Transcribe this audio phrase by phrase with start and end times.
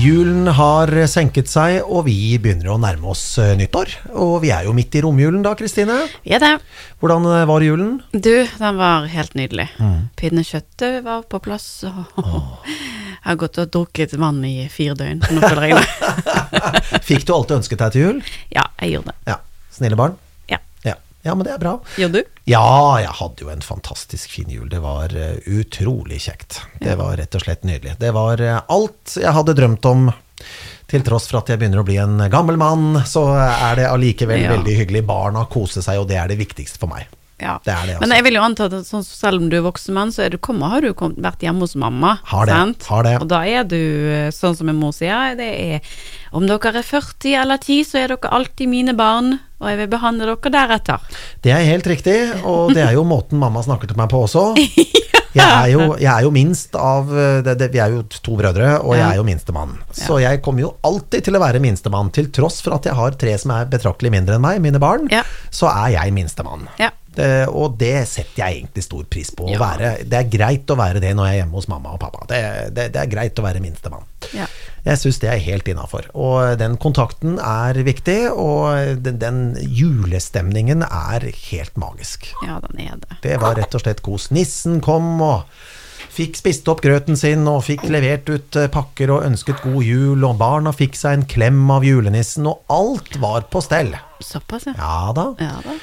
[0.00, 3.90] Julen har senket seg, og vi begynner å nærme oss eh, nyttår.
[4.16, 5.98] Og vi er jo midt i romjulen da, Kristine.
[6.24, 6.52] Vi er det.
[7.02, 7.98] Hvordan eh, var julen?
[8.14, 9.66] Du, den var helt nydelig.
[10.16, 11.68] Pinnekjøttet var på plass.
[11.84, 15.20] Og jeg har gått og drukket vann i fire døgn.
[15.20, 15.84] Nå føler jeg det.
[17.10, 18.24] Fikk du alt du ønsket deg til jul?
[18.56, 19.20] Ja, jeg gjorde det.
[19.34, 19.40] Ja.
[19.76, 20.16] Snille barn?
[21.22, 21.34] Ja.
[21.34, 21.74] Men det er bra.
[22.00, 22.30] Gjorde du?
[22.48, 24.68] Ja, jeg hadde jo en fantastisk fin jul.
[24.72, 26.62] Det var eh, utrolig kjekt.
[26.80, 27.98] Det var rett og slett nydelig.
[28.00, 30.08] Det var eh, alt jeg hadde drømt om.
[30.90, 34.40] Til tross for at jeg begynner å bli en gammel mann, så er det allikevel
[34.42, 34.54] Ja.
[34.56, 35.04] veldig hyggelig.
[35.06, 37.06] Barna koser seg, og det er det viktigste for meg.
[37.40, 37.56] Ja.
[37.64, 38.04] Det er det, altså.
[38.04, 40.34] Men jeg vil jo anta at sånn, selv om du er voksen mann, så er
[40.34, 42.16] du kommet, har du kommet, vært hjemme hos mamma.
[42.30, 42.88] Har det, sant?
[42.92, 43.14] har det.
[43.24, 45.94] Og da er du eh, sånn som min mor sier, det er
[46.36, 49.90] om dere er 40 eller 10, så er dere alltid mine barn, og jeg vil
[49.92, 51.20] behandle dere deretter.
[51.42, 54.52] Det er helt riktig, og det er jo måten mamma snakker til meg på også.
[55.30, 57.10] Jeg er jo, jeg er jo minst av
[57.46, 59.76] det, det, Vi er jo to brødre, og jeg er jo minstemann.
[59.94, 63.14] Så jeg kommer jo alltid til å være minstemann, til tross for at jeg har
[63.20, 65.06] tre som er betraktelig mindre enn meg, mine barn.
[65.54, 66.66] Så er jeg minstemann.
[66.82, 66.90] Ja.
[67.10, 69.48] Det, og det setter jeg egentlig stor pris på.
[69.50, 69.58] Ja.
[69.58, 72.22] være, det er greit å være det når jeg er hjemme hos mamma og pappa.
[72.30, 72.38] Det,
[72.76, 74.06] det, det er greit å være minstemann.
[74.36, 74.46] Ja.
[74.86, 76.06] Jeg syns det er helt innafor.
[76.14, 82.30] Og den kontakten er viktig, og den, den julestemningen er helt magisk.
[82.46, 83.20] ja, den er det.
[83.26, 84.30] Det var rett og slett kos.
[84.34, 85.44] Nissen kom og
[86.10, 90.24] fikk spist opp grøten sin og fikk levert ut eh, pakker og ønsket god jul,
[90.26, 93.92] og barna fikk seg en klem av julenissen, og alt var på stell.
[94.24, 94.74] Såpass, ja.
[94.78, 95.30] Ja da.
[95.40, 95.76] Ja da.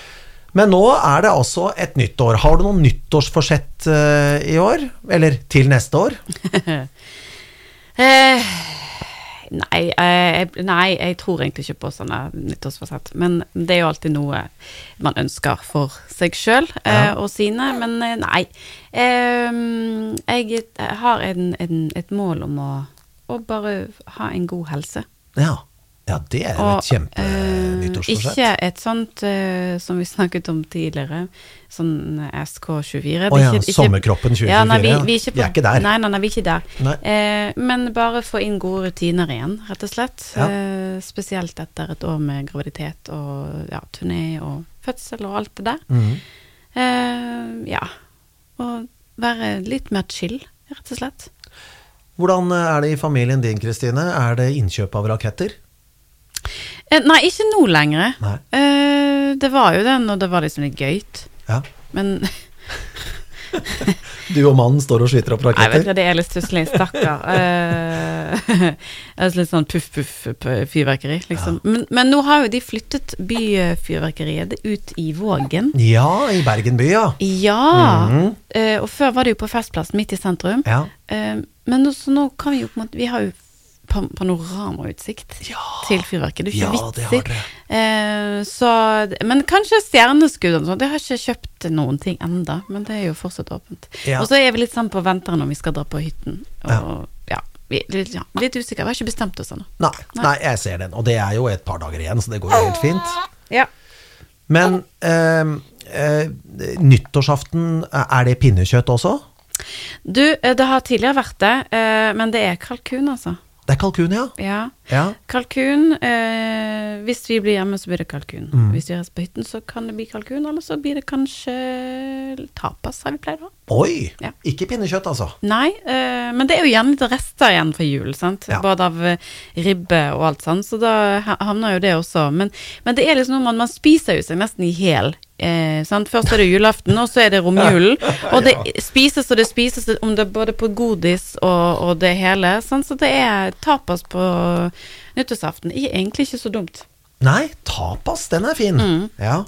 [0.58, 2.40] Men nå er det altså et nytt år.
[2.42, 4.88] Har du noen nyttårsforsett uh, i år?
[5.14, 6.18] Eller til neste år?
[7.98, 8.44] Eh,
[9.50, 13.10] nei, eh, nei, jeg tror egentlig ikke på sånne nyttårsforsett.
[13.18, 14.44] Men det er jo alltid noe
[15.02, 17.16] man ønsker for seg sjøl eh, Ja.
[17.18, 17.72] og sine.
[17.82, 18.44] Men eh, nei.
[18.94, 19.58] Eh,
[20.30, 20.62] jeg
[21.02, 22.70] har en, en, et mål om å,
[23.34, 23.74] å bare
[24.20, 25.08] ha en god helse.
[25.42, 25.56] Ja.
[26.08, 28.38] Ja, det er jo et kjempe eh, nyttårsforsett.
[28.38, 31.26] Ikke et sånt uh, som vi snakket om tidligere,
[31.74, 33.28] sånn SK24.
[33.28, 34.54] Å oh, ja, ikke- sommerkroppen 2024.
[34.54, 35.84] Ja, nei, vi, vi, er Vi er ikke der.
[35.84, 37.04] Nei, nei, nei, vi er ikke der.
[37.12, 40.30] Eh, men bare få inn gode rutiner igjen, rett og slett.
[40.40, 40.48] Ja.
[40.48, 45.68] Uh, spesielt etter et år med graviditet og ja, turné og fødsel og alt det
[45.74, 45.86] der.
[45.92, 46.18] Mhm.
[46.78, 47.84] Eh, ja.
[48.62, 48.88] Og
[49.22, 50.40] være litt mer chill,
[50.72, 51.30] rett og slett.
[52.18, 54.08] Hvordan er det i familien din, Kristine?
[54.18, 55.54] Er det innkjøp av raketter?
[56.88, 58.16] Eh, nei, ikke nå lenger.
[58.56, 61.26] Eh, det var jo den, og det var liksom litt gøyt.
[61.48, 61.62] Ja.
[61.96, 62.20] Men
[64.28, 65.72] Du og mannen står og skyter opp raketter?
[65.72, 67.22] Nei, vet du, det er litt stusslig, stakkar.
[67.24, 68.52] Uh,
[69.16, 71.62] det er litt sånn puff-puff-fyrverkeri, liksom.
[71.64, 75.72] Men, men nå har jo de flyttet byfyrverkeriet ut i Vågen.
[75.80, 77.08] Ja, i Bergen by, ja.
[77.24, 77.64] Ja!
[78.12, 78.30] Mm.
[78.52, 80.64] Uh, og før var det jo på Festplass, midt i sentrum.
[80.68, 80.84] Ja.
[81.08, 83.30] Men nå, så nå kan vi jo på en måte Vi har jo
[83.88, 85.58] panoramautsikt Ja.
[85.88, 86.52] til fyrverkeri.
[86.52, 87.16] Det er Ja, ikke det vits i.
[87.16, 87.42] har det.
[87.70, 90.80] Eh, så Men kanskje stjerneskudd og sånn.
[90.80, 93.88] Jeg har ikke kjøpt noen ting enda, men det er jo fortsatt åpent.
[94.06, 94.22] Ja.
[94.22, 96.46] Og så er vi litt sånn på venteren når vi skal dra på hytten.
[96.66, 97.40] Og ja,
[97.70, 98.84] litt, ja, litt usikre.
[98.86, 99.66] Vi har ikke bestemt oss ennå.
[99.80, 100.94] Nei, nei, jeg ser den.
[100.94, 103.18] Og det er jo et par dager igjen, så det går jo helt fint.
[103.50, 103.66] Ja.
[104.50, 105.44] Men eh,
[105.92, 106.30] eh,
[106.80, 109.18] nyttårsaften, er det pinnekjøtt også?
[110.06, 113.38] Du, eh, det har tidligere vært det, eh, men det er kalkun, altså.
[113.68, 114.28] Det er kalkun, ja.
[114.40, 114.60] Ja.
[114.92, 115.06] Ja.
[115.32, 115.94] Kalkun.
[116.02, 118.48] Eh, hvis vi blir hjemme, så blir det kalkun.
[118.54, 118.70] Mm.
[118.74, 121.56] Hvis vi reiser på hytten, så kan det bli kalkun, eller så blir det kanskje
[122.58, 123.54] tapas, har vi pleid å ha.
[123.78, 124.14] Oi!
[124.24, 124.32] Ja.
[124.48, 125.28] Ikke pinnekjøtt, altså.
[125.44, 128.48] Nei, eh, men det er jo gjerne litt rester igjen fra jul, sant.
[128.48, 128.62] Ja.
[128.64, 129.30] Både av eh,
[129.60, 130.94] ribbe og alt sånt, så da
[131.26, 132.30] ha- havner jo det også.
[132.32, 132.52] Men,
[132.88, 135.14] men det er liksom noe man, man spiser jo seg nesten i hel.
[135.38, 136.08] Eh, sant?
[136.10, 138.00] Først er det julaften, og så er det romjulen.
[138.34, 142.56] Og det spises og det spises, om det både på godis og, og det hele.
[142.66, 142.88] Sant?
[142.88, 144.24] Så det er tapas på
[145.18, 145.74] nyttårsaften.
[145.74, 146.86] Er egentlig ikke så dumt.
[147.26, 148.78] Nei, tapas, den er fin.
[148.78, 149.08] Mm.
[149.18, 149.40] Ja.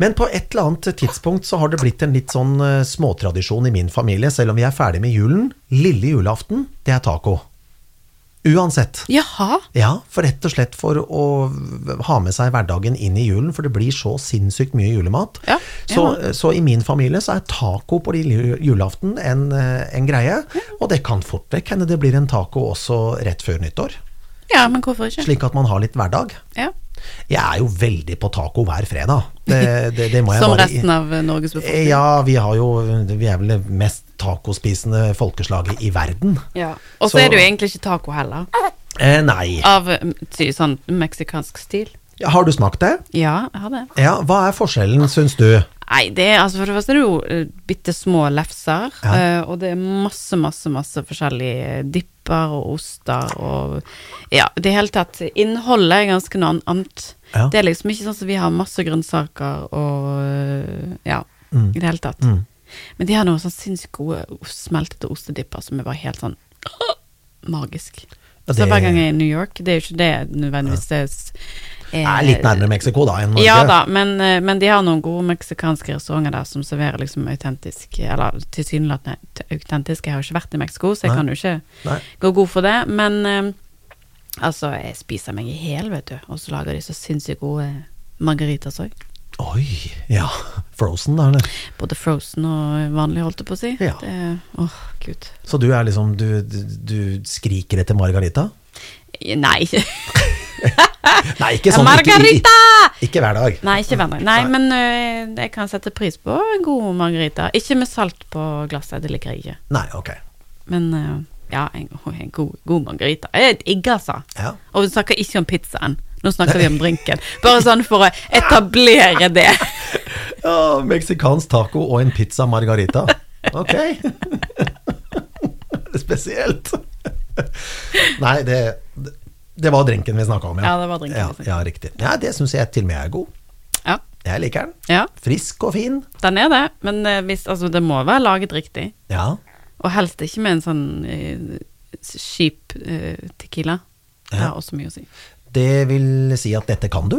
[0.00, 3.68] Men på et eller annet tidspunkt så har det blitt en litt sånn eh, småtradisjon
[3.68, 5.50] i min familie, selv om vi er ferdig med julen.
[5.68, 7.42] Lille julaften, det er taco.
[8.48, 9.02] Uansett.
[9.12, 9.58] Jaha.
[9.76, 11.24] Ja, for rett og slett for å
[12.08, 15.42] ha med seg hverdagen inn i julen, for det blir så sinnssykt mye julemat.
[15.44, 16.32] Ja, så, ja.
[16.32, 20.40] så i min familie så er taco på lille julaften en, eh, en greie,
[20.78, 24.00] og det kan fort vekk hende det blir en taco også rett før nyttår,
[24.54, 25.24] Ja, men hvorfor ikke?
[25.26, 26.34] slik at man har litt hverdag.
[26.58, 26.70] Ja.
[27.30, 29.30] Jeg er jo veldig på taco hver fredag.
[29.48, 29.60] Det,
[29.96, 31.86] det, det må jeg Som bare resten av eh, Norges befolkning.
[31.88, 32.66] Ja, vi har jo
[33.08, 36.36] Vi er vel det mest tacospisende folkeslaget i verden.
[36.58, 36.74] Ja.
[37.00, 38.50] Og så er det jo egentlig ikke taco heller.
[39.00, 39.62] Eh, nei.
[39.64, 41.88] Av eh, sånn meksikansk stil.
[42.20, 42.98] Har du smakt det?
[43.16, 43.84] Ja, jeg har det.
[43.96, 45.46] Ja, hva er forskjellen, syns du?
[45.90, 49.14] Nei, det er altså for det første er det jo uh, bitte små lefser, Ja.
[49.16, 51.54] eh, og det er masse, masse, masse forskjellig
[51.90, 53.82] dipp dipper og oster og
[54.32, 55.18] Ja, i det hele tatt.
[55.34, 57.14] Innholdet er ganske noe annet.
[57.34, 57.48] Ja.
[57.50, 61.70] Det er liksom ikke sånn som vi har masse grønnsaker og Ja, Mm.
[61.74, 62.20] i det hele tatt.
[62.20, 62.46] Mm.
[62.98, 66.36] Men de har noen sånn sinnssykt gode smeltede ostedipper som er bare helt sånn
[67.48, 68.04] magisk.
[68.46, 70.86] Ja, Så hver gang jeg er i New York, det er jo ikke det nødvendigvis
[70.88, 71.32] det s-
[71.90, 73.44] Det er litt nærmere Mexico da enn Norge.
[73.46, 77.26] Ja da, men, eh, men de har noen gode meksikanske restauranter der som serverer liksom
[77.30, 79.18] autentisk Eller tilsynelatende
[79.50, 80.06] autentisk.
[80.06, 81.18] Jeg har jo ikke vært i Mexico, så jeg Nei.
[81.18, 81.54] kan jo ikke
[81.90, 81.98] Nei.
[82.20, 82.76] gå god for det.
[82.88, 83.52] Men eh,
[84.40, 86.18] altså, jeg spiser meg i hjel, vet du.
[86.28, 87.68] Og så lager de så sinnssykt gode
[88.20, 88.94] margaritas òg.
[89.40, 89.64] Oi,
[90.12, 90.26] ja.
[90.76, 91.46] Frozen, da, eller?
[91.80, 93.70] Både frozen og vanlig, holdt jeg på å si.
[93.80, 93.94] Ja.
[94.02, 94.14] Det,
[94.60, 95.30] åh, gud.
[95.48, 96.58] Så du er liksom Du, du,
[96.90, 98.50] du skriker etter margarita?
[99.20, 99.64] Nei.
[101.40, 101.86] Nei, ikke sånn.
[101.86, 102.54] Margarita!
[102.96, 103.58] ikke, ikke hver dag.
[103.66, 104.24] Nei, ikke hver dag.
[104.26, 107.50] Nei, men øh, jeg kan sette pris på en god margarita.
[107.56, 109.56] Ikke med salt på glasset, det liker jeg ikke.
[109.76, 110.12] Nei, ok.
[110.72, 111.16] Men øh,
[111.52, 113.32] ja, en, en god, god margarita.
[113.34, 114.20] Jeg digger, altså.
[114.38, 114.54] Ja.
[114.72, 115.98] Og vi snakker ikke om pizzaen.
[116.20, 117.20] Nå snakker vi om drinken.
[117.40, 119.48] Bare sånn for å etablere det.
[120.44, 123.06] ja meksikansk taco og en pizza margarita.
[123.56, 123.74] Ok.
[126.02, 126.74] Spesielt.
[128.20, 128.60] Nei, det,
[129.60, 130.64] det var drinken vi snakka om, ja.
[130.72, 131.90] Ja, det var drinken Ja, vi ja riktig.
[132.00, 133.26] Ja, det syns jeg til og med er god.
[133.86, 134.72] Ja, Jeg liker den.
[134.88, 136.02] ja Frisk og fin.
[136.22, 136.62] den er det.
[136.82, 138.92] Men øh, hvis, altså, det må være laget riktig.
[139.10, 139.34] Ja.
[139.80, 141.58] Og helst ikke med en sånn øh,
[142.04, 143.78] kjip uh, tequila.
[144.30, 144.48] Det Ja.
[144.50, 145.06] har også mye å si.
[145.54, 147.16] Det vil si at dette kan du?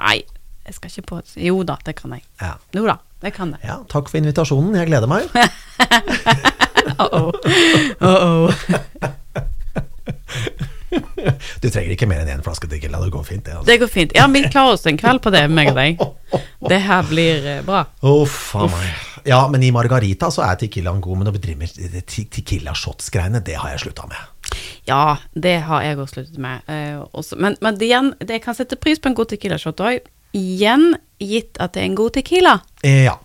[0.00, 0.22] Nei,
[0.66, 2.24] jeg skal ikke på Jo da, det kan jeg.
[2.40, 2.54] Ja.
[2.74, 3.60] Jo da, det kan jeg.
[3.68, 3.76] ja.
[3.92, 5.28] Takk for invitasjonen, jeg gleder meg.
[7.00, 7.30] Uh-oh.
[8.00, 8.50] Uh-oh.
[11.62, 13.44] Du trenger ikke mer enn én flaske tequila, det går fint.
[13.44, 13.68] Det, altså.
[13.68, 14.16] Det går fint.
[14.16, 16.02] Ja, vi klarer oss en kveld på det, meg og deg.
[16.70, 17.84] Det her blir eh, bra.
[18.06, 19.06] Uff a meg.
[19.28, 23.58] Ja, men i margarita så er tequilaen god, men å bedrive med tequila shots-greiene, det
[23.60, 24.56] har jeg slutta med.
[24.88, 26.64] Ja, det har jeg også sluttet med.
[26.66, 27.34] Uh.
[27.36, 30.08] Men, men det, igjen, det kan sette pris på en god tequila-shot òg.
[30.36, 32.56] Igjen gitt at det er en god tequila.
[32.86, 33.16] Eh, ja.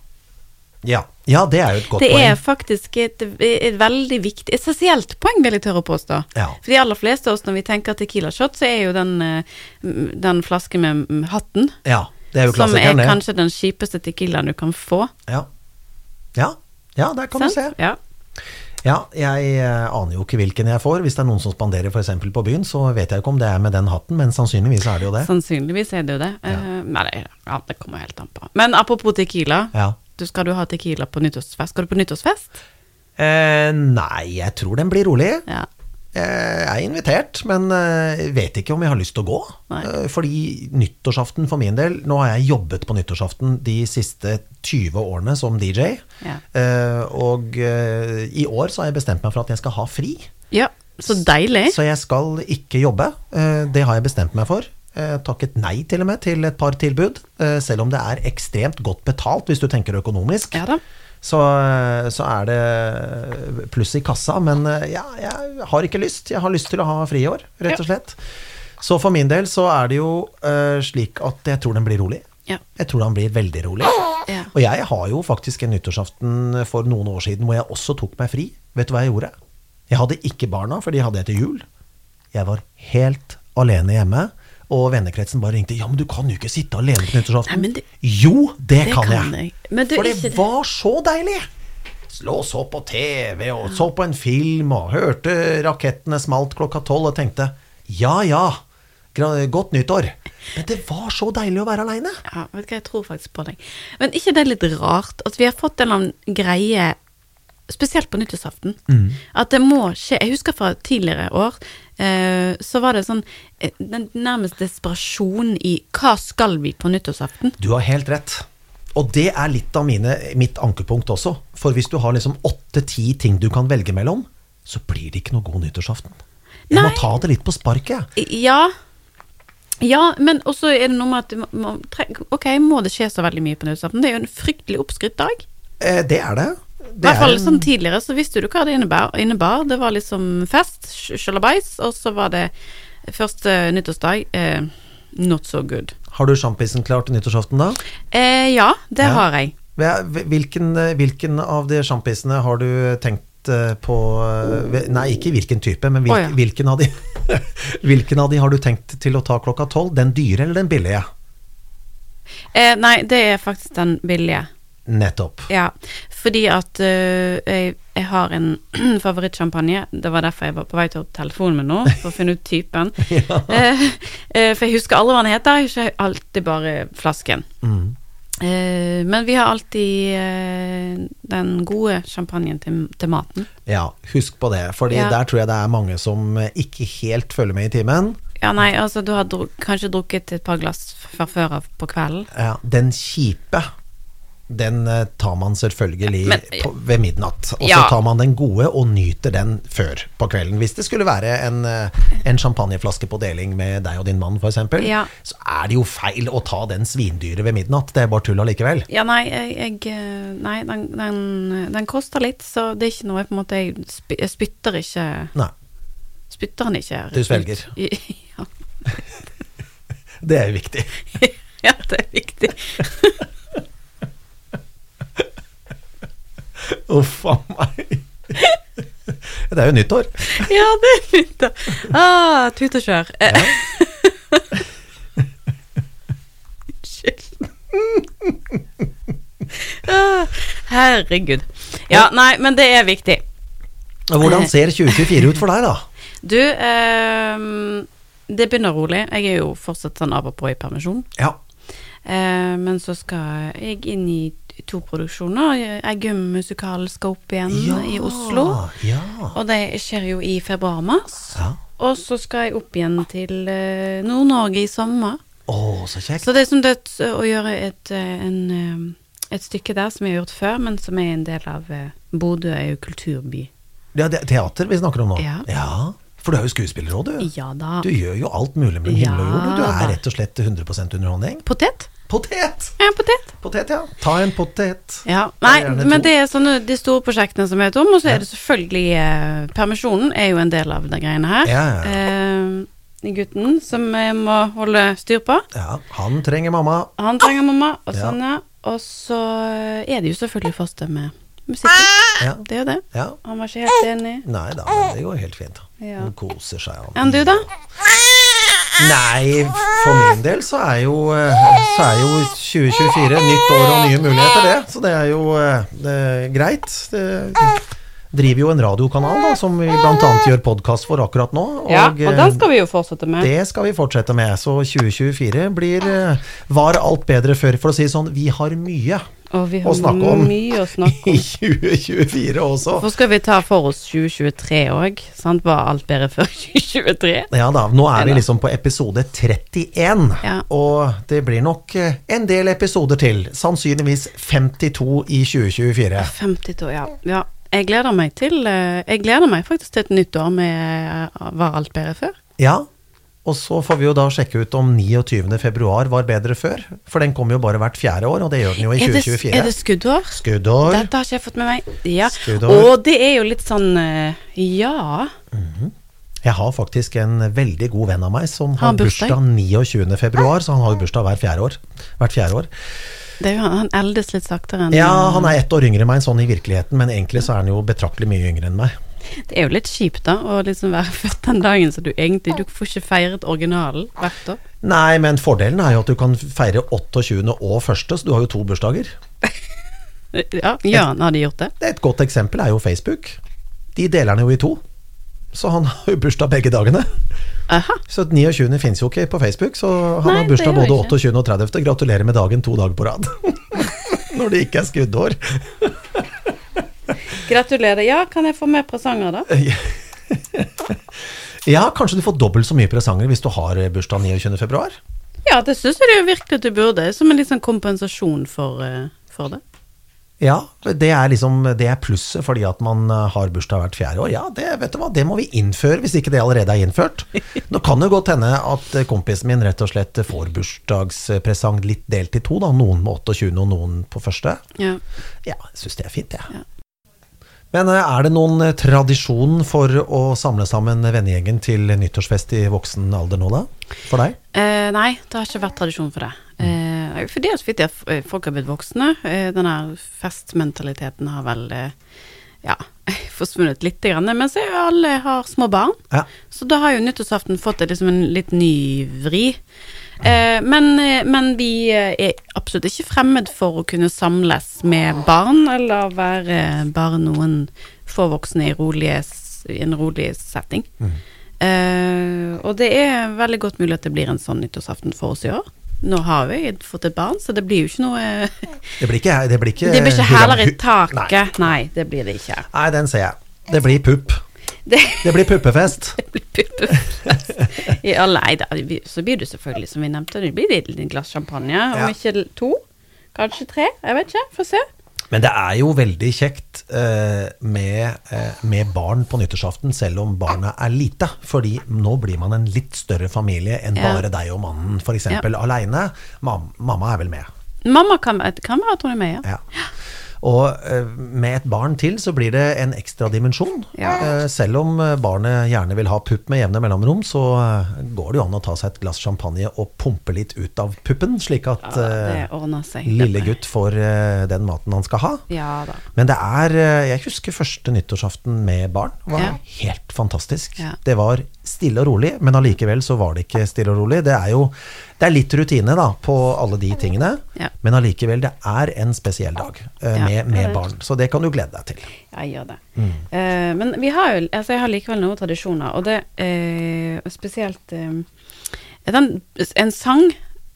[0.85, 1.05] ja.
[1.27, 2.23] Ja, det er jo et godt Det poeng.
[2.29, 6.19] er faktisk et, et veldig viktig, essensielt poeng, vil jeg tørre å påstå.
[6.37, 6.49] Ja.
[6.61, 9.55] For de aller fleste av oss, når vi tenker tequila-shot, så er jo den, eh,
[9.81, 12.03] den flasken med mm, hatten, Ja,
[12.35, 15.07] det er jo som er kanskje den kjipeste tequilaen du kan få.
[15.31, 15.45] Ja.
[16.37, 16.53] ja.
[16.95, 17.55] Ja, der kan Sent?
[17.55, 17.71] du se.
[17.81, 17.95] Ja.
[18.85, 21.01] Ja, jeg eh, aner jo ikke hvilken jeg får.
[21.01, 22.11] Hvis det er noen som spanderer f.eks.
[22.35, 25.01] på byen, så vet jeg ikke om det er med den hatten, men sannsynligvis er
[25.01, 25.23] det jo det.
[25.25, 26.29] Sannsynligvis er det jo det.
[26.45, 28.45] Eh, nei, det, ja, det kommer helt an på.
[28.53, 29.63] Men apropos tequila.
[29.73, 29.87] Ja.
[30.17, 31.73] Du skal du ha tequila på nyttårsfest?
[31.73, 32.61] Skal du på nyttårsfest?
[33.19, 35.31] Eh, nei, jeg tror den blir rolig.
[35.47, 35.65] Ja.
[36.15, 39.39] Jeg er invitert, men eh, vet ikke om jeg har lyst til å gå.
[39.73, 39.81] Nei.
[39.83, 44.95] Eh, Fordi nyttårsaften for min del Nå har jeg jobbet på nyttårsaften de siste 20
[45.01, 45.97] årene som DJ.
[46.23, 46.37] Ja.
[46.55, 49.85] Eh, Og eh, i år så har jeg bestemt meg for at jeg skal ha
[49.91, 50.15] fri.
[50.55, 50.71] ja.
[51.03, 51.73] Så deilig.
[51.75, 53.09] Så jeg skal ikke jobbe.
[53.35, 54.63] Eh, Det har jeg bestemt meg for.
[54.95, 58.21] Eh, Takket nei til og med til et par tilbud, eh, selv om det er
[58.29, 60.55] ekstremt godt betalt hvis du tenker økonomisk.
[60.55, 60.79] Ja da.
[61.25, 61.39] Så,
[62.13, 66.29] så er det pluss i kassa, men eh, ja, jeg har ikke lyst.
[66.31, 68.13] Jeg har lyst til å ha fri i år, rett og slett.
[68.85, 70.09] Så for min del så er det jo
[70.45, 72.21] eh, slik at jeg tror den blir rolig.
[72.45, 72.59] Ja.
[72.77, 73.87] Jeg tror den blir veldig rolig.
[74.29, 74.43] Ja.
[74.53, 78.13] Og jeg har jo faktisk en nyttårsaften for noen år siden hvor jeg også tok
[78.21, 78.45] meg fri.
[78.77, 79.31] Vet du hva jeg gjorde?
[79.89, 81.59] Jeg hadde ikke barna, for de hadde jeg til jul.
[82.35, 82.61] Jeg var
[82.91, 84.27] helt alene hjemme.
[84.73, 85.75] Og vennekretsen bare ringte.
[85.77, 87.81] Ja, men du kan jo ikke sitte alene på nyttårsaften.
[88.01, 89.51] Jo, det, det kan, kan jeg.
[89.51, 89.69] jeg.
[89.69, 91.37] Men du, For det ikke var så deilig!
[92.15, 95.33] Slå så på TV og så på en film og hørte
[95.65, 97.49] rakettene smalt klokka tolv og tenkte
[97.91, 98.45] ja ja,
[99.51, 100.07] godt nyttår.
[100.55, 102.11] Men det var så deilig å være aleine.
[102.31, 103.59] Ja, vet du hva, jeg tror faktisk på deg.
[103.99, 106.93] Men ikke det er litt rart at vi har fått en eller annen greie,
[107.71, 108.75] spesielt på nyttårsaften,
[109.33, 111.57] at det må skje Jeg husker fra tidligere år,
[111.95, 113.21] så var det sånn
[113.63, 117.55] eh, nærmest desperasjon i hva skal vi på nyttårsaften?
[117.61, 118.41] Du har helt rett.
[118.95, 121.35] Og det er litt av mine, mitt ankepunkt også.
[121.55, 124.23] For hvis du har liksom åtte-ti ting du kan velge mellom,
[124.65, 126.15] så blir det ikke noe god nyttårsaften.
[126.71, 128.15] Jeg må ta det litt på sparket.
[128.33, 128.69] Ja.
[129.83, 133.59] Ja, men også er det noe med at Ok, må det skje så veldig mye
[133.59, 134.01] på nyttårsaften?
[134.01, 135.43] Det er jo en fryktelig oppskrytt dag.
[135.83, 136.47] Eh, det er det.
[136.95, 139.11] I hvert er fall sånn tidligere så visste du hva det innebar.
[139.19, 139.65] innebar.
[139.67, 140.87] Det var liksom fest,
[141.19, 142.45] sjalabais, og så var det
[143.11, 144.61] første nyttårsdag eh,
[145.19, 145.91] not so good.
[146.15, 147.73] Har du sjampisen klar til nyttårsaften, da?
[148.15, 149.13] Eh, ja, det Ja.
[149.13, 149.53] har jeg.
[149.75, 155.59] Hvilken, eh, hvilken av de sjampisene har du tenkt eh, på eh, Nei, ikke hvilken
[155.59, 156.35] type, men hvilken, oh, ja.
[156.39, 156.87] hvilken, av de,
[157.83, 159.93] hvilken av de har du tenkt til å ta klokka tolv?
[159.93, 161.03] Den dyre eller den billige?
[162.55, 164.45] Eh, nei, det er faktisk den billige.
[164.85, 165.41] Nettopp.
[165.49, 165.69] Ja,
[166.13, 168.51] fordi at uh, jeg, jeg har en
[169.05, 169.85] favorittsjampanje.
[169.91, 172.43] Det var derfor jeg var på vei til telefonen min nå, for å finne ut
[172.45, 172.91] typen.
[173.17, 173.41] ja.
[173.49, 173.85] uh,
[174.37, 177.45] uh, for jeg husker aldri hva den heter, husker alltid bare flasken.
[177.61, 177.95] Mm.
[178.35, 180.17] Men vi har alltid
[181.31, 183.45] den gode sjampanjen til, til maten.
[183.63, 185.05] Ja, husk på det, Fordi Ja.
[185.07, 188.11] der tror jeg det er mange som ikke helt følger med i timen.
[188.41, 191.87] Ja, nei, altså du har druk, kanskje drukket et par glass fra før av på
[191.89, 192.27] kvelden.
[192.35, 193.61] Ja, den kjipe,
[194.47, 197.53] den eh, tar man selvfølgelig Men- på, ved midnatt.
[197.57, 200.59] Og så tar man den gode og nyter den før på kvelden.
[200.61, 201.89] Hvis det skulle være en, eh,
[202.29, 205.05] en champagneflaske på deling med deg og din mann f.eks., Ja.
[205.25, 207.93] så er det jo feil å ta den svindyre ved midnatt.
[207.93, 208.83] Det er bare tull allikevel.
[208.89, 213.21] Ja, nei, jeg, eh, Nei, den, den, den koster litt, så det er ikke noe
[213.23, 215.05] jeg på en måte Jeg, spy, jeg spytter ikke
[215.39, 215.49] Nei,
[216.35, 217.01] Spytter den ikke.
[217.15, 217.65] Du svelger.
[218.35, 218.45] Ja,
[220.27, 220.83] det er jo viktig.
[221.65, 222.49] ja det er viktig.
[226.99, 227.75] Uff a meg.
[229.55, 230.07] Det er jo nyttår.
[230.49, 231.51] Ja, det er nyttår.
[231.93, 233.11] Ah, tut og kjør.
[233.21, 233.35] Eh,
[236.71, 237.21] Unnskyld.
[239.85, 240.25] Ja.
[240.71, 241.45] Herregud.
[241.93, 243.19] Ja, nei, men det er viktig.
[244.09, 245.75] Hvordan ser 2024 ut for deg, da?
[246.25, 247.37] Du, eh,
[248.27, 249.05] det begynner rolig.
[249.11, 251.03] Jeg er jo fortsatt sånn av og på i permisjon.
[251.21, 251.35] Ja.
[252.05, 254.33] Eh, men så skal jeg inn i
[254.65, 255.81] to produksjoner.
[255.83, 257.53] Eggum musikal skal opp igjen
[257.91, 258.45] i Oslo.
[258.85, 259.01] Ja.
[259.33, 261.35] Og det skjer jo i februar-mars.
[261.39, 261.53] ja.
[261.83, 265.17] Og så skal jeg opp igjen til eh, Nord-Norge i sommer.
[265.51, 266.23] Oh, så kjekt.
[266.23, 270.07] Så det er som det å gjøre et, eh, en, eh, et stykke der som
[270.07, 271.67] jeg har gjort før, men som er en del av
[272.15, 273.49] Bodø er jo kulturby.
[273.95, 275.19] Ja, det er teater vi snakker om nå.
[275.23, 275.41] Ja.
[275.51, 275.91] ja.
[276.25, 277.27] For du er jo skuespiller òg, du.
[277.35, 277.81] Ja da.
[277.85, 279.43] Du gjør jo alt mulig mellom himmel og jord.
[279.43, 279.59] du.
[279.59, 281.43] Du er rett og slett 100% underholdning.
[281.45, 281.89] Potet?
[282.07, 282.67] Potet!
[282.79, 283.31] Ja, potet.
[283.41, 283.79] Potet, ja.
[284.03, 284.99] Ta en potet.
[285.09, 288.09] Ja, nei, men det er sånne de store prosjektene som jeg vet om, og så
[288.11, 288.15] Ja.
[288.15, 291.45] er det selvfølgelig eh, Permisjonen er jo en del av de greiene her.
[291.49, 295.35] Ja, Eh, gutten som jeg må holde styr på.
[295.55, 296.87] Ja, han trenger mamma.
[296.97, 298.39] Han trenger mamma, og sånn, ja.
[298.65, 299.19] Og så
[299.85, 301.11] er det jo selvfølgelig foster med
[301.45, 301.85] musikken.
[302.25, 302.33] Ja.
[302.41, 302.79] Det er jo det.
[302.95, 303.09] ja.
[303.25, 304.15] Han var ikke helt enig.
[304.25, 305.59] Nei da, men det går helt fint.
[305.83, 305.99] Ja.
[305.99, 306.95] Han koser seg, han.
[306.97, 307.35] Enn du, da?
[308.89, 309.45] Nei,
[309.83, 311.45] for min del så er jo, eh,
[311.77, 314.57] så er jo 2024 nytt år og nye muligheter, det.
[314.73, 316.67] Så det er jo eh, det er greit.
[316.91, 317.05] Det
[318.15, 320.11] driver jo en radiokanal da, som vi bl.a.
[320.27, 321.45] gjør podkast for akkurat nå.
[321.71, 323.25] Ja, eh, og den skal vi jo fortsette med.
[323.27, 324.35] Det skal vi fortsette med.
[324.39, 328.11] Så 2024 blir eh, Var alt bedre før, for å si sånn.
[328.15, 329.01] Vi har mye
[329.33, 330.23] Og vi å har snakke om.
[330.29, 332.75] mye å snakke i 2024 også.
[332.77, 335.01] Hvorfor skal vi ta for oss 2023 òg?
[335.45, 337.13] Var alt bedre før 2023?
[337.35, 340.35] Ja da, nå er vi liksom på episode 31, Ja.
[340.53, 343.25] og det blir nok eh, en del episoder til.
[343.35, 346.05] Sannsynligvis 52 i 2024.
[346.19, 346.85] 52, ja.
[347.09, 347.23] ja.
[347.55, 350.55] Jeg gleder meg til eh, Jeg gleder meg faktisk til et nytt år med
[350.91, 352.15] eh, Var alt bedre før?
[352.41, 352.55] Ja,
[353.25, 355.37] og så får vi jo da sjekke ut om 29.
[355.41, 358.53] februar var bedre før, for den kommer jo bare hvert fjerde år, og det gjør
[358.59, 359.31] den jo i Er det, 2024.
[359.39, 360.11] er det skuddår?
[360.19, 360.71] Skuddår.
[360.77, 361.71] Dette har ikke jeg fått med meg.
[361.89, 362.09] Ja.
[362.13, 362.53] Skuddår.
[362.69, 365.07] Og det er jo litt sånn eh, Ja.
[366.25, 369.11] Jeg har faktisk en veldig god venn av meg som Har har bursdag?
[369.13, 369.97] bursdag 29.
[370.01, 371.57] februar, så han har jo bursdag hver fjerde år.
[371.99, 372.47] Hvert fjerde år.
[373.21, 375.87] Det er jo, han eldes litt saktere enn Ja, han er ett år yngre enn
[375.91, 378.73] meg sånn i virkeligheten, men egentlig så er han jo betraktelig mye yngre enn meg.
[379.29, 382.37] Det er jo litt kjipt, da, å liksom være født den dagen så du egentlig
[382.39, 384.39] Du får ikke feiret originalen hvert år.
[384.65, 387.35] Nei, men fordelen er jo at du kan feire 28.
[387.35, 388.89] og 1., så du har jo to bursdager.
[390.15, 391.49] Ja, Jørn hadde gjort det.
[391.59, 393.09] Det er Et godt eksempel er jo Facebook.
[393.75, 394.53] De deler den jo i to.
[395.35, 396.85] Så han har jo bursdag begge dagene.
[397.51, 397.75] Aha.
[397.91, 398.47] Så 29.
[398.61, 399.67] fins jo ikke på Facebook, så
[400.05, 401.11] han Nei, har bursdag både 28.
[401.11, 401.59] og 30.
[401.65, 403.09] Gratulerer med dagen to dager på rad.
[404.15, 405.17] Når det ikke er skuddår.
[407.31, 407.83] Gratulerer.
[407.85, 409.25] Ja, kan jeg få med presanger, da?
[411.45, 414.33] Ja, kanskje du får dobbelt så mye presanger hvis du har bursdag 29.
[414.41, 414.73] februar?
[415.29, 416.85] Ja, det syns jeg det jo virkelig at du burde.
[416.93, 419.41] Som en litt sånn kompensasjon for, eh, for det.
[420.23, 424.05] Ja, det er liksom det er plusset fordi at man eh, har bursdag hvert fjerde
[424.05, 424.09] år.
[424.13, 427.03] Ja, det, vet du hva, det må vi innføre hvis ikke det allerede er innført.
[427.53, 431.83] Nå kan det godt hende at eh, kompisen min rett og slett får bursdagspresang litt
[431.91, 432.53] delt i to, da.
[432.55, 434.37] Noen med 28 og noen på første.
[434.61, 434.77] Ja.
[435.27, 436.39] Ja, jeg syns det er fint, jeg.
[436.39, 436.45] Ja.
[437.55, 442.45] Men eh, er det noen eh, tradisjon for å samle sammen vennegjengen til nyttårsfest i
[442.51, 443.45] voksen alder nå, da?
[443.87, 444.17] For deg?
[444.35, 446.11] Eh, nei, det har ikke vært tradisjon for det.
[446.43, 448.91] Eh, for det er så vidt at eh, folk har blitt voksne.
[449.07, 449.55] Eh, denne
[450.01, 451.95] festmentaliteten har vel eh,
[452.45, 452.55] ja,
[453.17, 455.73] forsvunnet litt, grann, men så er alle har små barn.
[455.93, 456.05] Ja.
[456.29, 459.25] Så da har jo nyttårsaften fått liksom en litt ny vri.
[460.03, 465.05] Eh, men, eh, men vi eh, er absolutt ikke fremmed for å kunne samles med
[465.07, 466.39] barn, eller være
[466.75, 467.45] bare noen
[467.89, 469.01] få voksne i, rolige,
[469.49, 470.65] i en rolig setting.
[471.39, 475.25] Eh, og det er veldig godt mulig at det blir en sånn nyttårsaften for oss
[475.27, 475.47] i år.
[475.85, 478.03] Nå har vi fått et barn, så det blir jo ikke noe
[478.79, 481.37] Det blir ikke Det blir ikke, Det blir ikke heller i taket.
[481.41, 482.39] Nei, det blir det ikke.
[482.53, 483.13] Nei, den ser jeg.
[483.53, 484.15] Det blir pupp.
[484.65, 485.91] Det Det blir puppefest.
[485.97, 487.83] det blir puppefest.
[487.85, 488.47] Ja, nei da,
[488.89, 491.53] så blir det selvfølgelig, som vi nevnte, det blir et glass champagne.
[491.75, 491.89] Om Ja.
[491.93, 492.55] ikke to,
[493.15, 493.67] kanskje tre.
[493.83, 494.61] Jeg vet ikke, få se.
[495.13, 500.15] Men det er jo veldig kjekt eh, med, eh, med barn på nyttårsaften, selv om
[500.21, 501.09] barnet er lite.
[501.25, 503.93] Fordi nå blir man en litt større familie enn Ja.
[503.93, 505.05] bare deg og mannen, f.eks.
[505.05, 505.11] Ja.
[505.19, 505.91] eksempel aleine.
[506.21, 507.25] Mam mamma er vel med.
[507.65, 509.37] Mamma kan, kan være hun er med, ja.
[509.37, 509.61] Ja.
[510.25, 513.63] Og eh, med et barn til så blir det en ekstra dimensjon.
[513.79, 513.93] Ja.
[514.01, 517.21] Eh, selv om eh, barnet gjerne vil ha pupp med jevne mellomrom, så
[517.95, 520.73] går det jo an å ta seg et glass champagne og pumpe litt ut av
[520.87, 522.87] puppen, slik at ja seg.
[522.87, 523.75] lille gutt får
[524.29, 525.11] den maten han skal ha.
[525.33, 525.75] Ja da.
[525.97, 526.53] Men det er
[526.91, 528.93] Jeg husker første nyttårsaften med barn.
[529.05, 530.59] Det var helt fantastisk.
[530.85, 534.01] Det var stille og rolig, men allikevel så var det ikke stille og rolig.
[534.05, 534.47] Det er jo
[534.99, 537.49] det er litt rutine da på alle de tingene, Ja.
[537.61, 540.77] men allikevel, det er en spesiell dag uh, Ja, med, med barn.
[540.81, 541.81] Så det kan du glede deg til.
[542.15, 542.57] Jeg gjør det.
[542.77, 542.91] Mm.
[543.11, 547.75] Uh, men vi har jo altså jeg har likevel noen tradisjoner, og det er spesielt
[548.85, 549.21] den,
[549.55, 550.05] en sang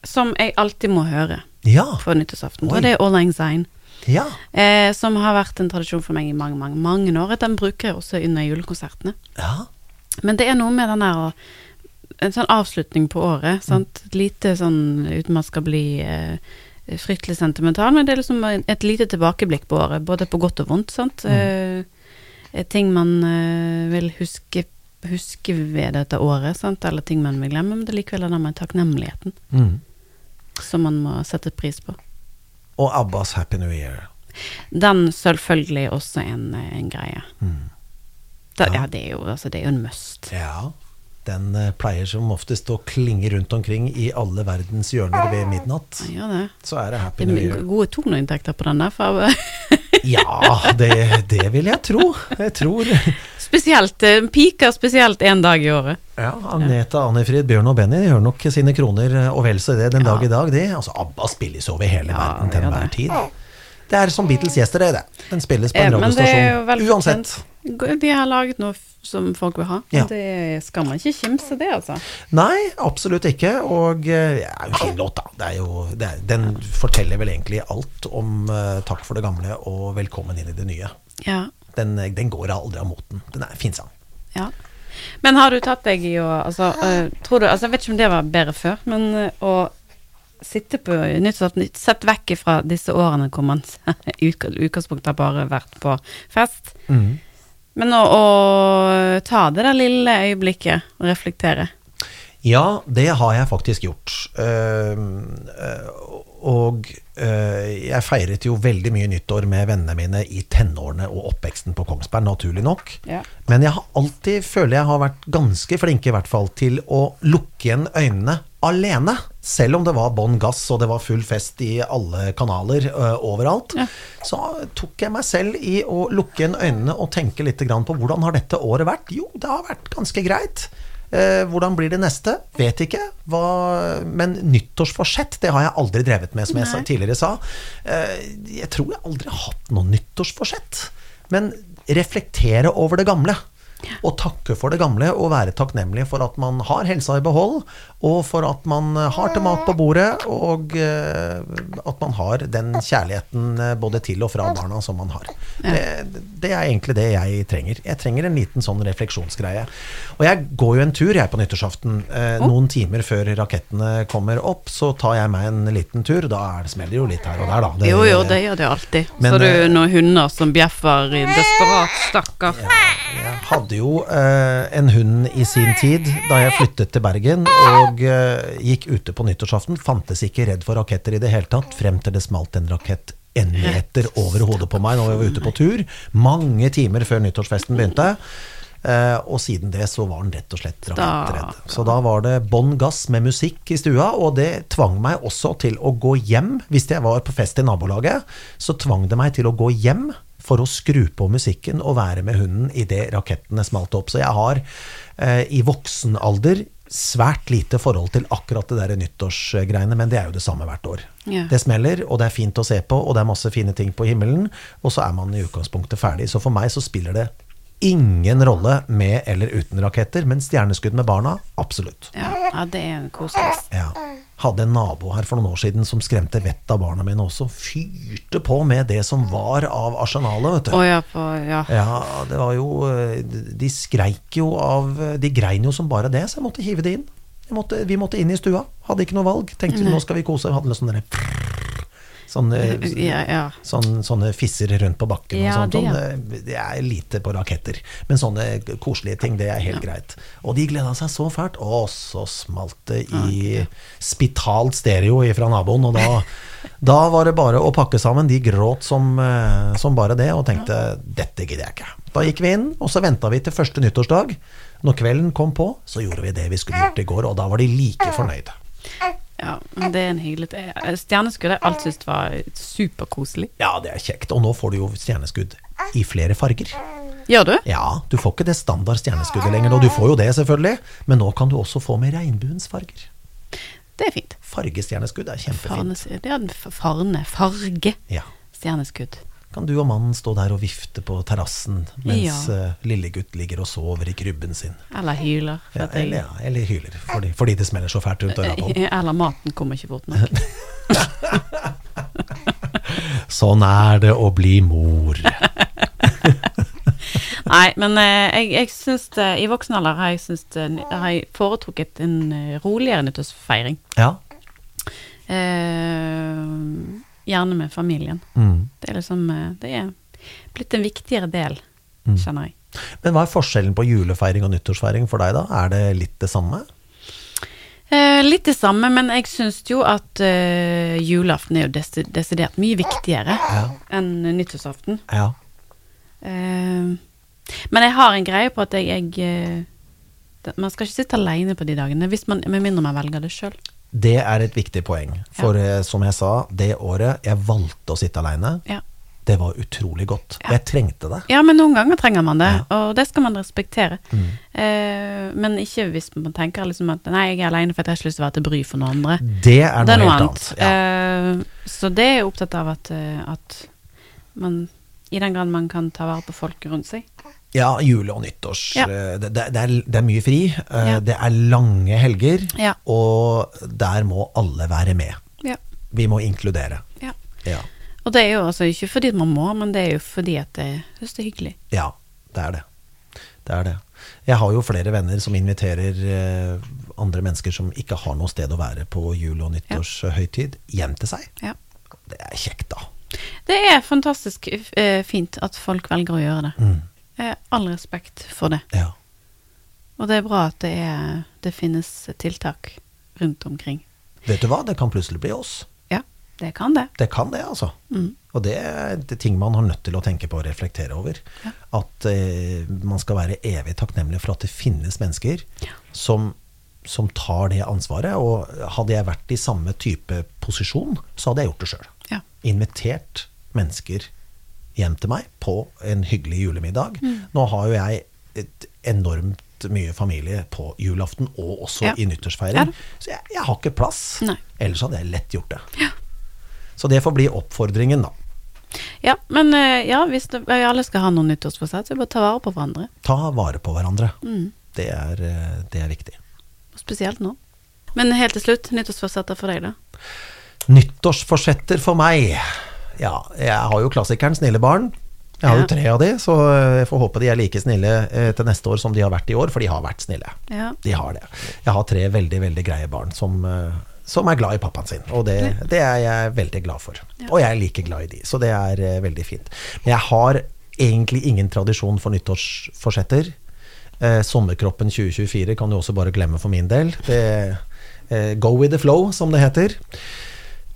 [0.06, 1.84] som jeg alltid må høre Ja.
[2.00, 3.66] på nyttårsaften, og det er All Lang Syne.
[4.08, 4.24] ja.
[4.56, 7.36] Eh, som har vært en tradisjon for meg i mange, mange, mange år.
[7.38, 9.14] Den bruker jeg også under julekonsertene.
[9.36, 9.66] ja.
[10.22, 11.32] Men det er noe med den der å
[12.20, 14.02] En sånn avslutning på året, sant.
[14.12, 16.36] Lite sånn uten man skal bli eh,
[17.00, 20.68] fryktelig sentimental, men det er liksom et lite tilbakeblikk på året, både på godt og
[20.68, 21.24] vondt, sant.
[21.24, 21.84] Eh,
[22.68, 24.66] ting man eh, vil huske
[25.08, 26.84] huske ved dette året, sant?
[26.84, 29.80] eller ting man vil glemme, men det er likevel den med takknemligheten Mm.
[30.60, 31.94] som man må sette pris på.
[32.76, 34.10] Og Abbas Happy New Year.
[34.70, 37.22] Den selvfølgelig også en, en greie.
[37.40, 37.70] Mm.
[38.58, 38.72] Da, Ja.
[38.82, 40.28] ja, det er jo, altså, det er jo en must.
[40.32, 40.72] Ja.
[41.28, 46.00] Den eh, pleier som oftest å klinge rundt omkring i alle verdens hjørner ved midnatt.
[46.08, 46.46] Ja, det.
[46.64, 47.60] Så er det Happy Det New Year.
[47.68, 48.90] gode toneinntekter på den der.
[48.90, 49.28] For,
[50.02, 50.24] Ja,
[50.78, 52.06] det, det vil jeg tro.
[52.38, 52.88] Jeg tror
[53.42, 56.00] spesielt, eh, piker spesielt en dag i året.
[56.16, 59.76] Ja, Agneta, Annifrid, Bjørn og Benny de gjør nok sine kroner eh, og vel så
[59.76, 60.14] det den Ja.
[60.14, 60.64] dag i dag, de.
[60.78, 63.12] Altså, ABBA spilles over hele Ja, verden til enhver tid.
[63.90, 65.04] Det er som Beatles gjester, det.
[65.28, 67.26] Den spilles på en radiostasjon uansett.
[67.26, 67.36] fortjent.
[67.62, 69.80] De har laget noe som folk vil ha.
[69.92, 70.06] Ja.
[70.08, 71.96] Det skal man ikke kimse det, altså.
[72.36, 73.52] Nei, absolutt ikke.
[73.64, 75.34] Og det er jo en fin låt, da.
[75.36, 79.24] Det er jo, det er, den forteller vel egentlig alt om uh, takk for det
[79.26, 80.90] gamle og velkommen inn i det nye.
[81.26, 81.44] Ja.
[81.76, 83.22] Den, den går aldri av moten.
[83.34, 83.92] Den er en fin sang.
[84.36, 84.50] ja.
[85.22, 87.92] Men har du tatt deg i å altså, uh, tror du, altså, Jeg vet ikke
[87.92, 89.52] om det var bedre før, men uh, å
[90.44, 93.62] sitte på nyttårsaften Sett vekk fra disse årene hvor man
[94.18, 95.94] i utgangspunktet har bare vært på
[96.32, 96.74] fest.
[97.78, 98.22] Men å, å
[99.26, 101.68] ta det der lille øyeblikket og reflektere.
[102.40, 104.12] Ja, det har jeg faktisk gjort.
[104.40, 105.88] Ehm, eh,
[106.40, 106.88] og
[107.20, 111.84] eh, jeg feiret jo veldig mye nyttår med vennene mine i tenårene og oppveksten på
[111.88, 112.94] Kongsberg, naturlig nok.
[113.10, 113.20] Ja.
[113.50, 117.10] Men jeg har alltid, føler jeg har vært ganske flinke i hvert fall til å
[117.28, 119.14] lukke igjen øynene alene.
[119.40, 123.16] Selv om det var bånn gass og det var full fest i alle kanaler uh,
[123.24, 123.86] overalt, Ja.
[124.26, 124.38] så
[124.76, 128.26] tok jeg meg selv i å lukke igjen øynene og tenke litt grann på hvordan
[128.26, 129.12] har dette året vært.
[129.16, 130.66] Jo, det har vært ganske greit.
[131.10, 132.36] Uh, hvordan blir det neste?
[132.60, 133.00] Vet ikke.
[133.32, 133.40] Hva,
[134.06, 136.84] men nyttårsforsett, det har jeg aldri drevet med, som jeg Nei.
[136.86, 137.32] tidligere sa.
[137.88, 138.14] Uh,
[138.60, 140.84] jeg tror jeg aldri har hatt noe nyttårsforsett.
[141.34, 141.50] Men
[141.90, 143.34] reflektere over det gamle.
[144.04, 147.62] Og takke for det gamle, og være takknemlig for at man har helsa i behold,
[148.06, 151.40] og for at man har til mat på bordet, og eh,
[151.86, 155.28] at man har den kjærligheten eh, både til og fra barna som man har.
[155.60, 155.82] Det,
[156.40, 157.80] det er egentlig det jeg trenger.
[157.84, 159.66] Jeg trenger en liten sånn refleksjonsgreie.
[160.18, 162.00] Og jeg går jo en tur, jeg, på nyttårsaften.
[162.08, 166.24] Eh, Noen timer før rakettene kommer opp, så tar jeg meg en liten tur.
[166.30, 167.72] Da er det, smeller det jo litt her og der, da.
[167.80, 169.12] Det- Jo, jo, det gjør det alltid.
[169.20, 172.56] Men, Så du eh, noen hunder som bjeffer i desperat, stakkar.
[173.10, 178.02] Jeg hadde jo eh, en hund i sin tid da jeg flyttet til Bergen og
[178.02, 179.78] eh, gikk ute på nyttårsaften.
[179.80, 183.14] Fantes ikke redd for raketter i det hele tatt, frem til det smalt en rakett
[183.38, 185.84] en meter over hodet på meg når vi var ute på tur.
[186.18, 188.14] Mange timer før nyttårsfesten begynte.
[188.80, 191.68] Eh, og siden det så var han rett og slett rakettredd.
[191.68, 195.52] Så da var det bånn gass med musikk i stua, og det tvang meg også
[195.66, 196.56] til å gå hjem.
[196.72, 198.24] Hvis jeg var på fest i nabolaget,
[198.58, 200.10] så tvang det meg til å gå hjem
[200.44, 204.12] for å skru på musikken og være med hunden idet rakettene smalt opp.
[204.12, 209.94] Så jeg har eh, i voksen alder svært lite forhold til akkurat det der nyttårsgreiene,
[209.94, 211.04] men det er jo det samme hvert år.
[211.30, 211.44] Ja.
[211.50, 213.92] Det smeller, og det er fint å se på, og det er masse fine ting
[213.94, 214.48] på himmelen,
[214.82, 216.26] og så er man i utgangspunktet ferdig.
[216.32, 217.28] Så for meg så spiller det
[217.80, 222.10] ingen rolle med eller uten raketter, men stjerneskudd med barna, absolutt.
[222.18, 223.54] Ja, ja det er koselig.
[223.72, 223.88] Ja.
[224.40, 227.44] Hadde en nabo her for noen år siden som skremte vettet av barna mine også.
[227.52, 230.76] Fyrte på med det som var av arsenalet, vet du.
[230.78, 231.62] Oh, ja, på Ja.
[231.68, 232.00] Ja,
[232.30, 233.20] det var jo eh,
[233.60, 236.96] De skreik jo av De grein jo som bare det, så jeg måtte hive det
[236.98, 237.06] inn.
[237.50, 238.62] Måtte, vi måtte inn i stua.
[238.86, 239.54] Hadde ikke noe valg.
[239.58, 240.52] Tenkte nå skal vi kose.
[240.54, 241.49] Hadde litt sånn derre
[242.30, 242.58] Sånne,
[243.10, 243.40] Ja, ja.
[243.66, 245.90] Sånne, sånne fisser rundt på bakken Ja, og sånt.
[246.30, 247.80] det, det er lite på raketter.
[248.08, 248.46] Men sånne
[248.82, 250.14] koselige ting, det er helt greit.
[250.44, 251.58] Og de gleda seg så fælt.
[251.58, 253.64] Og så smalt det i
[253.98, 255.88] spitalt stereo fra naboen.
[255.90, 256.22] Og da,
[256.92, 258.30] da var det bare å pakke sammen.
[258.30, 261.90] De gråt som, eh, som bare det, og tenkte dette gidder jeg ikke.
[262.14, 264.36] Da gikk vi inn, og så venta vi til første nyttårsdag.
[264.86, 267.46] Når kvelden kom på, så gjorde vi det vi skulle gjort i går, og da
[267.50, 268.54] var de like fornøyde.
[269.40, 270.48] Ja, men det er en hyggelig
[271.00, 273.48] Stjerneskudd har jeg alltid syntes var superkoselig.
[273.60, 274.32] Ja, det er kjekt.
[274.36, 275.56] Og nå får du jo stjerneskudd
[275.96, 276.72] i flere farger.
[277.30, 277.54] Gjør du?
[277.68, 280.76] Ja, du får ikke det standard stjerneskuddet lenger, og du får jo det selvfølgelig,
[281.10, 283.06] men nå kan du også få med regnbuens farger.
[284.00, 284.36] Det er fint.
[284.40, 286.22] Fargestjerneskudd er Farne, kjempefint.
[286.24, 288.22] det er en farne, farge, Ja.
[288.56, 289.18] stjerneskudd.
[289.50, 292.54] Kan du og mannen stå der og vifte på terrassen mens Ja.
[292.68, 294.76] eh, lillegutt ligger og sover i krybben sin?
[294.96, 295.58] Eller hyler.
[295.74, 298.86] Ja, eller, ja, eller hyler, fordi, fordi det smeller så fælt rundt øra på ham.
[299.00, 300.30] Eller maten kommer ikke fort nok.
[303.30, 305.18] Sånn er det å bli mor.
[307.50, 311.98] Nei, men eh, jeg, jeg syns I voksen alder har jeg, syns har jeg foretrukket
[312.06, 313.78] en eh, roligere nyttårsfeiring.
[313.98, 314.12] Ja.
[315.26, 316.38] Eh,
[317.30, 318.20] gjerne med familien.
[318.36, 318.68] Mm.
[318.80, 319.90] Det er liksom eh, Det er
[320.54, 321.58] blitt en viktigere del,
[322.08, 322.16] Mm.
[322.16, 322.54] kjenner jeg.
[323.04, 325.42] Men hva er forskjellen på julefeiring og nyttårsfeiring for deg, da?
[325.62, 326.62] Er det litt det samme?
[327.90, 332.56] Eh, litt det samme, men jeg syns jo at eh, julaften er jo des desidert
[332.62, 333.64] mye viktigere Ja.
[333.90, 335.00] enn nyttårsaften.
[335.12, 335.32] Ja.
[336.22, 336.96] Eh,
[337.74, 341.54] men jeg har en greie på at jeg, jeg eh, Man skal ikke sitte alene
[341.58, 343.52] på de dagene, hvis man, med mindre man velger det sjøl.
[343.90, 345.16] Det er et viktig poeng.
[345.34, 345.80] For ja.
[345.82, 348.80] som jeg sa, det året jeg valgte å sitte aleine, Ja.
[349.26, 350.38] det var utrolig godt.
[350.44, 350.52] Ja.
[350.56, 351.22] Jeg trengte det.
[351.28, 352.48] ja, men noen ganger trenger man det.
[352.60, 352.64] Mm.
[352.76, 353.98] og det skal man respektere.
[354.54, 357.96] Eh, men ikke hvis man tenker liksom at nei, jeg er alene for at jeg
[357.96, 359.18] har ikke lyst til å være til bry for noen andre.
[359.44, 360.48] Det er noe, det er noe helt annet.
[360.50, 360.58] annet.
[360.58, 361.40] Ja.
[361.40, 363.60] Eh, så det er jeg opptatt av at, eh, at
[364.40, 364.68] man
[365.10, 367.02] i den grad man kan ta vare på folk rundt seg.
[367.54, 368.76] Ja, jule- og nyttårs.
[368.76, 368.84] Ja.
[368.86, 370.40] eh, Det, det, er, det er mye fri.
[370.54, 371.00] eh, Ja.
[371.00, 372.46] Det er lange helger.
[372.58, 372.74] Ja.
[372.86, 375.14] Og der må alle være med.
[375.44, 375.56] Ja.
[375.92, 376.82] Vi må inkludere.
[377.02, 377.12] ja.
[377.46, 377.58] Ja.
[378.04, 380.48] Og det er jo altså ikke fordi man må, men det er jo fordi at
[380.56, 381.56] det, det er hyggelig.
[381.72, 381.90] ja,
[382.34, 382.62] det er det.
[383.46, 383.74] Det er det.
[384.26, 386.58] Jeg har jo flere venner som inviterer eh,
[386.98, 391.08] andre mennesker som ikke har noe sted å være på jul- og nyttårshøytid, hjem til
[391.08, 391.26] seg.
[391.42, 391.52] Ja.
[392.08, 392.84] Det er kjekt, da.
[393.48, 394.48] Det er fantastisk
[395.04, 396.52] fint at folk velger å gjøre det.
[396.62, 396.80] Mm.
[397.20, 398.62] Eh, all respekt for det.
[398.72, 398.92] Ja.
[400.00, 401.88] Og det er bra at det, er, det finnes
[402.22, 402.78] tiltak
[403.20, 403.82] rundt omkring.
[404.24, 405.66] Vet du hva, det kan plutselig bli oss.
[405.92, 406.00] Ja,
[406.40, 406.86] det kan det.
[406.96, 407.72] Det kan det, altså.
[407.92, 408.14] Mm.
[408.32, 411.20] Og det er det ting man har nødt til å tenke på og reflektere over.
[411.44, 411.52] Ja.
[411.82, 415.44] At eh, man skal være evig takknemlig for at det finnes mennesker
[415.92, 416.30] som,
[416.88, 418.16] som tar det ansvaret.
[418.16, 421.92] Og hadde jeg vært i samme type posisjon, så hadde jeg gjort det sjøl.
[422.14, 422.22] Ja.
[422.48, 423.26] Invitert
[423.58, 424.08] mennesker
[424.80, 425.54] hjem til meg på
[425.86, 426.98] en hyggelig julemiddag.
[427.04, 427.18] Mm.
[427.36, 428.02] Nå har jo jeg
[428.40, 431.94] et enormt mye familie på julaften, og også Ja.
[432.00, 432.70] i nyttårsfeiring.
[432.98, 434.00] så jeg, jeg har ikke plass.
[434.24, 434.36] Nei.
[434.58, 435.90] Ellers hadde jeg lett gjort det.
[436.80, 438.12] Så det får bli oppfordringen, da.
[439.04, 442.22] Ja, men eh, ja, hvis det, vi alle skal ha noen nyttårsforsett, så bare ta
[442.22, 442.86] vare på hverandre.
[443.04, 444.12] Ta vare på hverandre.
[444.24, 444.52] Mm.
[444.78, 446.14] Det, er, eh, det er viktig.
[446.78, 447.34] Spesielt nå.
[447.98, 449.74] Men helt til slutt, nyttårsforsetter for deg, da?
[450.70, 452.36] Nyttårsforsetter for meg.
[453.00, 454.90] Ja, jeg har jo klassikeren Snille barn.
[455.40, 455.62] Jeg har Ja.
[455.62, 456.34] jo tre av de, så
[456.76, 459.30] jeg får håpe de er like snille eh, til neste år som de har vært
[459.32, 460.28] i år, for de har vært snille.
[460.52, 460.74] Ja.
[460.84, 461.22] De har det.
[461.64, 463.72] Jeg har tre veldig, veldig greie barn som, eh,
[464.04, 465.38] som er glad i pappaen sin, og det,
[465.72, 467.00] det er jeg veldig glad for.
[467.30, 469.48] Og jeg er like glad i de, så det er eh, veldig fint.
[469.86, 470.42] Men jeg har
[470.78, 473.32] egentlig ingen tradisjon for nyttårsforsetter.
[474.00, 476.92] Eh, sommerkroppen 2024 kan du også bare glemme for min del.
[477.08, 477.56] Det,
[478.10, 479.78] eh, go with the flow, som det heter.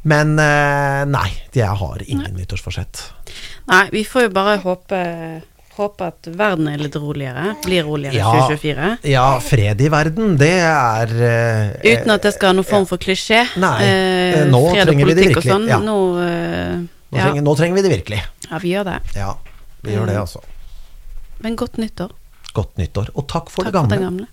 [0.04, 3.00] Men eh, nei, jeg har ingen nyttårsforsett.
[3.70, 4.98] Nei, vi får jo bare håpe,
[5.78, 7.54] håpe at verden er litt roligere.
[7.64, 8.32] Blir roligere i Ja.
[8.50, 8.90] 2024.
[9.10, 13.00] Ja, fred i verden, det er eh, Uten at det skal ha noen form for
[13.00, 13.46] klisjé.
[13.56, 15.66] Nei, Eh, eh, nå fred og trenger vi det politikk virkelig, Sånn.
[15.72, 15.80] ja.
[15.80, 17.24] Nå, eh, nå, ja.
[17.30, 18.20] trenger, nå trenger vi det virkelig.
[18.50, 18.98] ja, vi gjør det.
[19.16, 19.32] Ja,
[19.82, 20.44] vi gjør det, altså.
[21.40, 22.12] Men godt nyttår.
[22.54, 24.26] Godt nyttår, og takk for Takk det for det gamle.